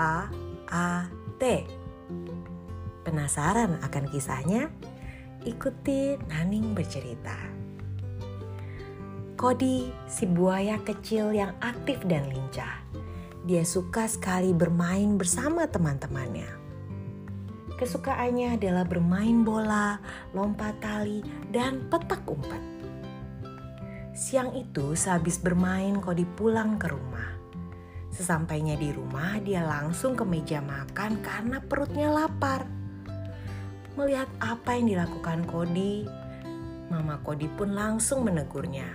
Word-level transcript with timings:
A 0.00 0.32
A 0.72 1.12
T. 1.36 1.68
Penasaran 3.04 3.76
akan 3.84 4.08
kisahnya? 4.08 4.72
Ikuti 5.44 6.16
Naning 6.24 6.72
bercerita. 6.72 7.36
Kodi 9.36 9.92
si 10.08 10.24
buaya 10.24 10.80
kecil 10.80 11.36
yang 11.36 11.52
aktif 11.60 12.00
dan 12.08 12.32
lincah. 12.32 12.80
Dia 13.44 13.60
suka 13.60 14.08
sekali 14.08 14.56
bermain 14.56 15.20
bersama 15.20 15.68
teman-temannya. 15.68 16.48
Kesukaannya 17.76 18.56
adalah 18.56 18.88
bermain 18.88 19.44
bola, 19.44 20.00
lompat 20.32 20.80
tali, 20.80 21.20
dan 21.52 21.88
petak 21.92 22.24
umpet. 22.24 22.64
Siang 24.16 24.56
itu 24.56 24.96
sehabis 24.96 25.36
bermain 25.40 26.00
Kodi 26.00 26.24
pulang 26.24 26.80
ke 26.80 26.88
rumah. 26.88 27.39
Sesampainya 28.10 28.74
di 28.74 28.90
rumah 28.90 29.38
dia 29.38 29.62
langsung 29.62 30.18
ke 30.18 30.26
meja 30.26 30.58
makan 30.58 31.22
karena 31.22 31.62
perutnya 31.62 32.10
lapar. 32.10 32.66
Melihat 33.94 34.26
apa 34.42 34.74
yang 34.74 34.90
dilakukan 34.90 35.46
Kodi, 35.46 36.06
Mama 36.90 37.22
Kodi 37.22 37.46
pun 37.46 37.74
langsung 37.74 38.26
menegurnya. 38.26 38.86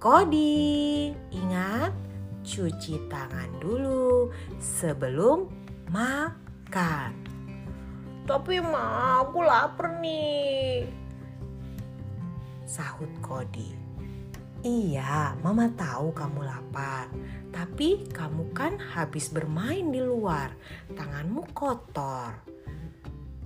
Kodi, 0.00 1.12
ingat 1.34 1.92
cuci 2.40 3.12
tangan 3.12 3.60
dulu 3.60 4.32
sebelum 4.56 5.50
makan. 5.92 7.12
Tapi 8.24 8.60
ma, 8.60 9.20
aku 9.24 9.40
lapar 9.40 10.00
nih. 10.00 10.88
Sahut 12.68 13.08
Kodi. 13.24 13.87
Iya, 14.66 15.38
Mama 15.38 15.70
tahu 15.70 16.10
kamu 16.10 16.42
lapar. 16.42 17.06
Tapi 17.54 18.10
kamu 18.10 18.50
kan 18.50 18.74
habis 18.74 19.30
bermain 19.30 19.86
di 19.94 20.02
luar. 20.02 20.50
Tanganmu 20.90 21.54
kotor. 21.54 22.42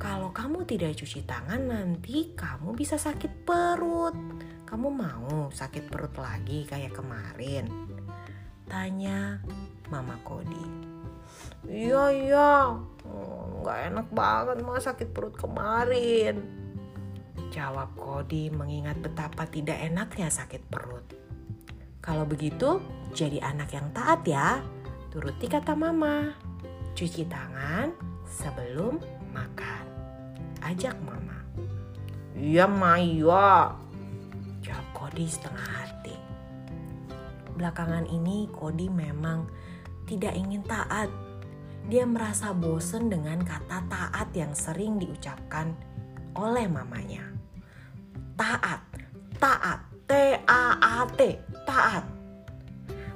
Kalau 0.01 0.33
kamu 0.33 0.65
tidak 0.65 0.97
cuci 0.97 1.29
tangan 1.29 1.69
nanti 1.69 2.33
kamu 2.33 2.73
bisa 2.73 2.97
sakit 2.97 3.45
perut. 3.45 4.17
Kamu 4.65 4.89
mau 4.89 5.53
sakit 5.53 5.93
perut 5.93 6.17
lagi 6.17 6.65
kayak 6.65 6.97
kemarin? 6.97 7.69
Tanya 8.65 9.37
Mama 9.93 10.17
Kodi. 10.25 10.65
Iya 11.69 12.05
iya, 12.09 12.53
oh, 13.05 13.63
nggak 13.63 13.79
enak 13.93 14.09
banget 14.11 14.57
mah 14.65 14.81
sakit 14.81 15.13
perut 15.13 15.37
kemarin. 15.37 16.62
Jawab 17.53 17.93
Kodi 18.01 18.49
mengingat 18.49 18.97
betapa 19.05 19.45
tidak 19.45 19.77
enaknya 19.85 20.33
sakit 20.33 20.73
perut. 20.73 21.05
Kalau 22.01 22.25
begitu, 22.25 22.81
jadi 23.13 23.45
anak 23.45 23.77
yang 23.77 23.93
taat 23.93 24.25
ya. 24.25 24.65
Turuti 25.13 25.53
kata 25.53 25.77
mama. 25.77 26.33
Cuci 26.97 27.29
tangan 27.29 27.93
sebelum 28.25 28.97
makan. 29.37 29.85
Ajak 30.65 30.97
mama. 31.05 31.45
Iya 32.33 32.65
Maya. 32.65 33.77
Jawab 34.65 34.87
Kodi 34.97 35.29
setengah 35.29 35.69
hati. 35.77 36.17
Belakangan 37.53 38.09
ini 38.09 38.49
Kodi 38.49 38.89
memang 38.89 39.45
tidak 40.09 40.33
ingin 40.41 40.65
taat. 40.65 41.13
Dia 41.85 42.09
merasa 42.09 42.57
bosen 42.57 43.13
dengan 43.13 43.45
kata 43.45 43.85
taat 43.93 44.33
yang 44.33 44.57
sering 44.57 44.97
diucapkan 44.97 45.77
oleh 46.33 46.65
mamanya 46.65 47.32
taat, 48.43 48.81
taat, 49.39 49.79
T-A-A-T, 50.11 51.21
taat. 51.63 52.03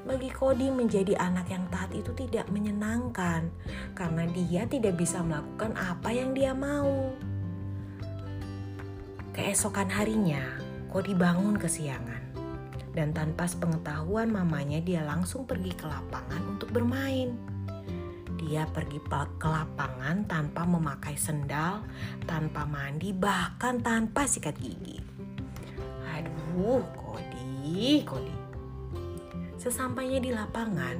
Bagi 0.06 0.30
Kodi 0.30 0.70
menjadi 0.70 1.18
anak 1.18 1.50
yang 1.50 1.66
taat 1.66 1.90
itu 1.90 2.14
tidak 2.14 2.46
menyenangkan 2.46 3.50
karena 3.98 4.22
dia 4.30 4.70
tidak 4.70 4.94
bisa 4.94 5.18
melakukan 5.26 5.74
apa 5.74 6.14
yang 6.14 6.30
dia 6.30 6.54
mau. 6.54 7.10
Keesokan 9.34 9.90
harinya, 9.90 10.62
Kodi 10.94 11.10
bangun 11.18 11.58
kesiangan 11.58 12.22
dan 12.94 13.10
tanpa 13.10 13.50
sepengetahuan 13.50 14.30
mamanya 14.30 14.78
dia 14.78 15.02
langsung 15.02 15.42
pergi 15.42 15.74
ke 15.74 15.90
lapangan 15.90 16.54
untuk 16.54 16.70
bermain. 16.70 17.34
Dia 18.46 18.62
pergi 18.70 19.02
ke 19.42 19.48
lapangan 19.50 20.22
tanpa 20.30 20.62
memakai 20.62 21.18
sendal, 21.18 21.82
tanpa 22.30 22.62
mandi, 22.62 23.10
bahkan 23.10 23.82
tanpa 23.82 24.22
sikat 24.22 24.54
gigi. 24.62 25.15
Aduh, 26.56 26.80
Kodi, 26.96 28.00
Kodi. 28.00 28.32
Sesampainya 29.60 30.24
di 30.24 30.32
lapangan, 30.32 30.96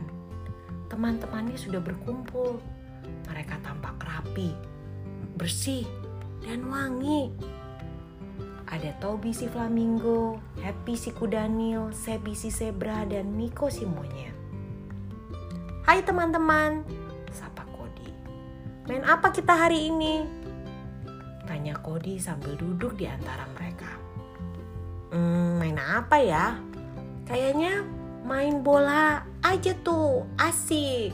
teman-temannya 0.93 1.57
sudah 1.57 1.81
berkumpul. 1.81 2.61
Mereka 3.25 3.65
tampak 3.65 3.97
rapi, 4.05 4.53
bersih, 5.41 5.89
dan 6.45 6.61
wangi. 6.69 7.33
Ada 8.69 9.01
Toby 9.01 9.33
si 9.33 9.49
flamingo, 9.49 10.37
Happy 10.61 10.93
si 10.93 11.09
kudanil, 11.09 11.89
Sebi 11.89 12.37
si 12.37 12.53
zebra, 12.53 13.09
dan 13.09 13.33
Miko 13.33 13.73
si 13.73 13.89
monyet. 13.89 14.37
Hai 15.89 16.05
teman-teman, 16.05 16.85
Main 18.87 19.03
apa 19.03 19.33
kita 19.33 19.51
hari 19.51 19.89
ini? 19.89 20.23
Tanya 21.49 21.75
Kodi 21.81 22.21
sambil 22.21 22.55
duduk 22.55 22.95
di 23.01 23.09
antara 23.09 23.49
mereka. 23.57 24.06
Hmm, 25.17 25.57
main 25.57 25.81
apa 25.81 26.21
ya? 26.21 26.61
Kayaknya 27.25 27.81
main 28.29 28.61
bola 28.61 29.25
aja 29.41 29.73
tuh, 29.81 30.29
asik. 30.37 31.09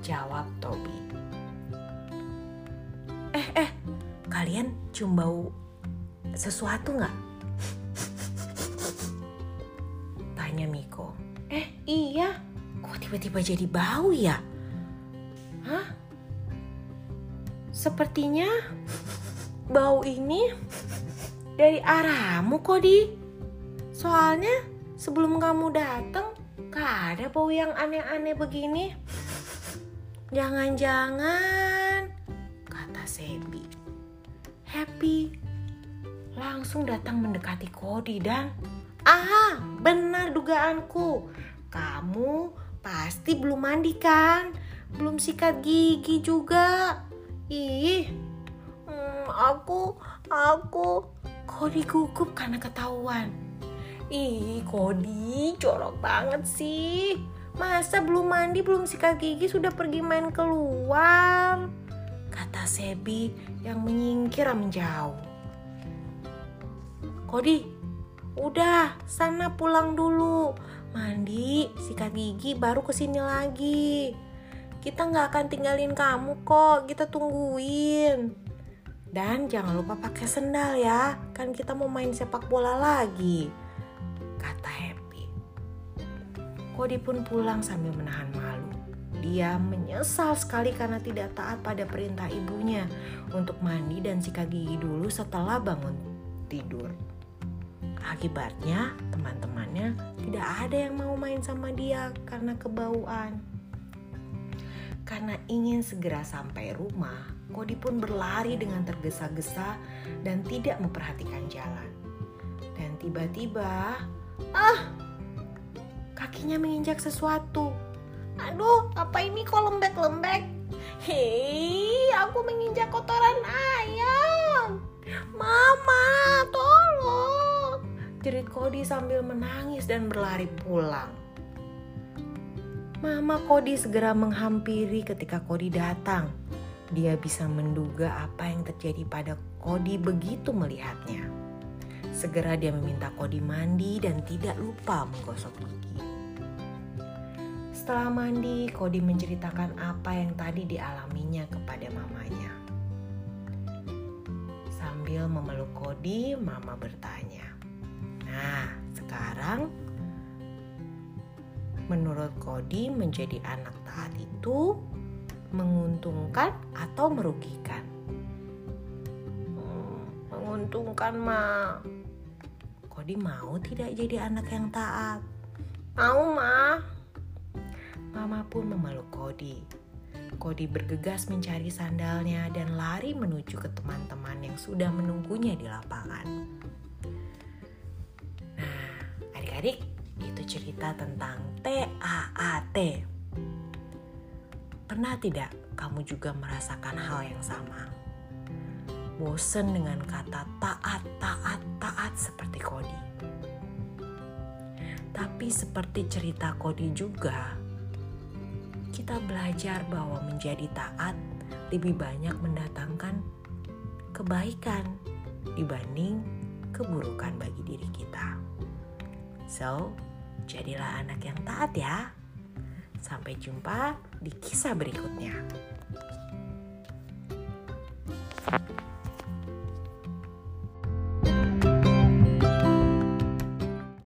Jawab 0.00 0.48
Tobi. 0.56 0.96
Eh, 3.36 3.48
eh, 3.60 3.70
kalian 4.32 4.72
cium 4.96 5.12
bau 5.12 5.52
sesuatu 6.32 6.96
nggak? 6.96 7.12
Tanya 10.40 10.64
Miko. 10.64 11.12
Eh, 11.52 11.68
iya. 11.84 12.40
Kok 12.80 13.04
tiba-tiba 13.04 13.44
jadi 13.44 13.68
bau 13.68 14.16
ya? 14.16 14.40
Hah? 15.68 15.92
Sepertinya 17.68 18.48
bau 19.68 20.08
ini 20.08 20.56
dari 21.60 21.76
arahmu 21.84 22.64
Kodi. 22.64 23.12
Soalnya 23.92 24.64
sebelum 24.96 25.36
kamu 25.36 25.76
datang 25.76 26.32
gak 26.72 27.20
ada 27.20 27.28
bau 27.28 27.52
yang 27.52 27.76
aneh-aneh 27.76 28.32
begini. 28.32 28.96
Jangan-jangan 30.32 32.08
kata 32.64 33.04
Sebi. 33.04 33.60
Happy 34.64 35.36
langsung 36.32 36.88
datang 36.88 37.20
mendekati 37.20 37.68
Kodi 37.68 38.24
dan 38.24 38.56
ah 39.04 39.60
benar 39.84 40.32
dugaanku. 40.32 41.28
Kamu 41.68 42.56
pasti 42.80 43.36
belum 43.36 43.60
mandi 43.60 44.00
kan? 44.00 44.56
Belum 44.96 45.20
sikat 45.20 45.60
gigi 45.60 46.24
juga. 46.24 47.04
Ih, 47.52 48.08
hmm, 48.88 49.26
aku, 49.28 49.98
aku, 50.30 51.19
Kodi 51.50 51.82
gugup 51.82 52.30
karena 52.30 52.62
ketahuan. 52.62 53.34
Ih, 54.06 54.62
Kodi, 54.62 55.58
corok 55.58 55.98
banget 55.98 56.46
sih. 56.46 57.18
Masa 57.58 57.98
belum 57.98 58.30
mandi, 58.30 58.62
belum 58.62 58.86
sikat 58.86 59.18
gigi, 59.18 59.50
sudah 59.50 59.74
pergi 59.74 59.98
main 59.98 60.30
keluar? 60.30 61.66
Kata 62.30 62.62
Sebi 62.70 63.34
yang 63.66 63.82
menyingkir 63.82 64.46
menjauh. 64.46 65.18
Kodi, 67.26 67.66
udah, 68.38 68.94
sana 69.10 69.58
pulang 69.58 69.98
dulu. 69.98 70.54
Mandi, 70.94 71.66
sikat 71.82 72.14
gigi, 72.14 72.54
baru 72.54 72.86
ke 72.86 72.94
sini 72.94 73.18
lagi. 73.18 74.14
Kita 74.78 75.06
nggak 75.10 75.34
akan 75.34 75.44
tinggalin 75.50 75.98
kamu 75.98 76.46
kok, 76.46 76.86
kita 76.86 77.10
tungguin. 77.10 78.49
Dan 79.10 79.50
jangan 79.50 79.74
lupa 79.74 79.98
pakai 79.98 80.22
sendal 80.22 80.78
ya, 80.78 81.18
kan 81.34 81.50
kita 81.50 81.74
mau 81.74 81.90
main 81.90 82.14
sepak 82.14 82.46
bola 82.46 82.78
lagi. 82.78 83.50
Kata 84.38 84.70
Happy. 84.70 85.26
Kodi 86.78 86.96
pun 87.02 87.26
pulang 87.26 87.58
sambil 87.58 87.90
menahan 87.98 88.30
malu. 88.30 88.70
Dia 89.20 89.58
menyesal 89.58 90.38
sekali 90.38 90.70
karena 90.72 91.02
tidak 91.02 91.34
taat 91.34 91.60
pada 91.60 91.84
perintah 91.84 92.30
ibunya 92.30 92.86
untuk 93.34 93.58
mandi 93.60 93.98
dan 94.00 94.22
sikat 94.22 94.48
gigi 94.48 94.78
dulu 94.78 95.10
setelah 95.10 95.58
bangun 95.58 95.92
tidur. 96.46 96.88
Akibatnya 98.00 98.96
teman-temannya 99.12 99.92
tidak 100.24 100.46
ada 100.64 100.76
yang 100.88 100.94
mau 100.96 101.18
main 101.18 101.42
sama 101.44 101.74
dia 101.74 102.14
karena 102.24 102.56
kebauan. 102.56 103.49
Karena 105.10 105.34
ingin 105.50 105.82
segera 105.82 106.22
sampai 106.22 106.70
rumah, 106.70 107.34
Kodi 107.50 107.74
pun 107.74 107.98
berlari 107.98 108.54
dengan 108.54 108.86
tergesa-gesa 108.86 109.74
dan 110.22 110.46
tidak 110.46 110.78
memperhatikan 110.78 111.50
jalan. 111.50 111.90
Dan 112.78 112.94
tiba-tiba, 113.02 113.98
ah, 114.54 114.80
kakinya 116.14 116.62
menginjak 116.62 117.02
sesuatu. 117.02 117.74
Aduh, 118.38 118.86
apa 118.94 119.18
ini 119.26 119.42
kok 119.42 119.66
lembek-lembek? 119.66 120.46
Hei, 121.02 122.14
aku 122.14 122.46
menginjak 122.46 122.94
kotoran 122.94 123.42
ayam. 123.82 124.78
Mama, 125.34 126.06
tolong. 126.54 127.82
Jerit 128.22 128.46
Kodi 128.46 128.86
sambil 128.86 129.26
menangis 129.26 129.90
dan 129.90 130.06
berlari 130.06 130.46
pulang. 130.62 131.10
Mama 133.00 133.40
Kodi 133.48 133.80
segera 133.80 134.12
menghampiri 134.12 135.00
ketika 135.00 135.40
Kodi 135.40 135.72
datang. 135.72 136.28
Dia 136.92 137.16
bisa 137.16 137.48
menduga 137.48 138.28
apa 138.28 138.44
yang 138.44 138.60
terjadi 138.60 139.08
pada 139.08 139.32
Kodi 139.56 139.96
begitu 139.96 140.52
melihatnya. 140.52 141.24
Segera 142.12 142.60
dia 142.60 142.68
meminta 142.76 143.08
Kodi 143.16 143.40
mandi 143.40 143.96
dan 144.04 144.20
tidak 144.28 144.52
lupa 144.60 145.08
menggosok 145.08 145.48
gigi. 145.64 145.96
Setelah 147.72 148.12
mandi, 148.12 148.68
Kodi 148.68 149.00
menceritakan 149.00 149.80
apa 149.80 150.20
yang 150.20 150.36
tadi 150.36 150.68
dialaminya 150.68 151.48
kepada 151.48 151.88
mamanya. 151.96 152.52
Sambil 154.76 155.24
memeluk 155.24 155.72
Kodi, 155.72 156.36
mama 156.36 156.76
bertanya, 156.76 157.48
"Nah, 158.28 158.76
sekarang 158.92 159.72
menurut 161.90 162.30
Kodi 162.38 162.86
menjadi 162.86 163.42
anak 163.42 163.74
taat 163.82 164.14
itu 164.14 164.78
menguntungkan 165.50 166.54
atau 166.70 167.10
merugikan?" 167.10 167.82
Hmm, 169.58 170.06
menguntungkan, 170.30 171.18
Ma. 171.18 171.42
Kodi 172.86 173.18
mau 173.18 173.58
tidak 173.58 173.90
jadi 173.98 174.30
anak 174.30 174.46
yang 174.54 174.70
taat? 174.70 175.18
Mau, 175.98 176.30
Ma. 176.38 176.78
Mama 178.14 178.46
pun 178.46 178.70
memeluk 178.70 179.10
Kodi. 179.10 179.80
Kodi 180.38 180.70
bergegas 180.70 181.26
mencari 181.26 181.68
sandalnya 181.68 182.46
dan 182.54 182.78
lari 182.78 183.12
menuju 183.18 183.58
ke 183.58 183.68
teman-teman 183.74 184.38
yang 184.40 184.56
sudah 184.56 184.88
menunggunya 184.94 185.58
di 185.58 185.66
lapangan. 185.66 186.26
Nah, 188.54 188.94
adik-adik, 189.34 189.82
itu 190.22 190.42
cerita 190.44 190.92
tentang 190.94 191.40
TAAT. 191.64 192.76
Pernah 194.86 195.14
tidak 195.22 195.50
kamu 195.78 196.04
juga 196.04 196.34
merasakan 196.36 196.96
hal 196.98 197.20
yang 197.30 197.42
sama? 197.44 197.88
Bosen 199.20 199.76
dengan 199.76 200.00
kata 200.04 200.48
taat, 200.60 201.02
taat, 201.20 201.60
taat 201.76 202.12
seperti 202.16 202.58
Kodi. 202.60 203.00
Tapi 205.12 205.46
seperti 205.52 206.08
cerita 206.08 206.56
Kodi 206.56 206.88
juga, 206.96 207.54
kita 208.90 209.20
belajar 209.28 209.84
bahwa 209.92 210.24
menjadi 210.24 210.66
taat 210.72 211.14
lebih 211.70 211.94
banyak 211.94 212.34
mendatangkan 212.42 213.22
kebaikan 214.10 214.84
dibanding 215.54 216.20
keburukan 216.74 217.36
bagi 217.38 217.62
diri 217.76 217.88
kita. 217.94 218.36
So, 219.50 219.94
jadilah 220.48 221.04
anak 221.04 221.20
yang 221.24 221.38
taat 221.42 221.72
ya. 221.74 222.12
Sampai 223.00 223.36
jumpa 223.40 223.96
di 224.20 224.30
kisah 224.38 224.76
berikutnya. 224.76 225.34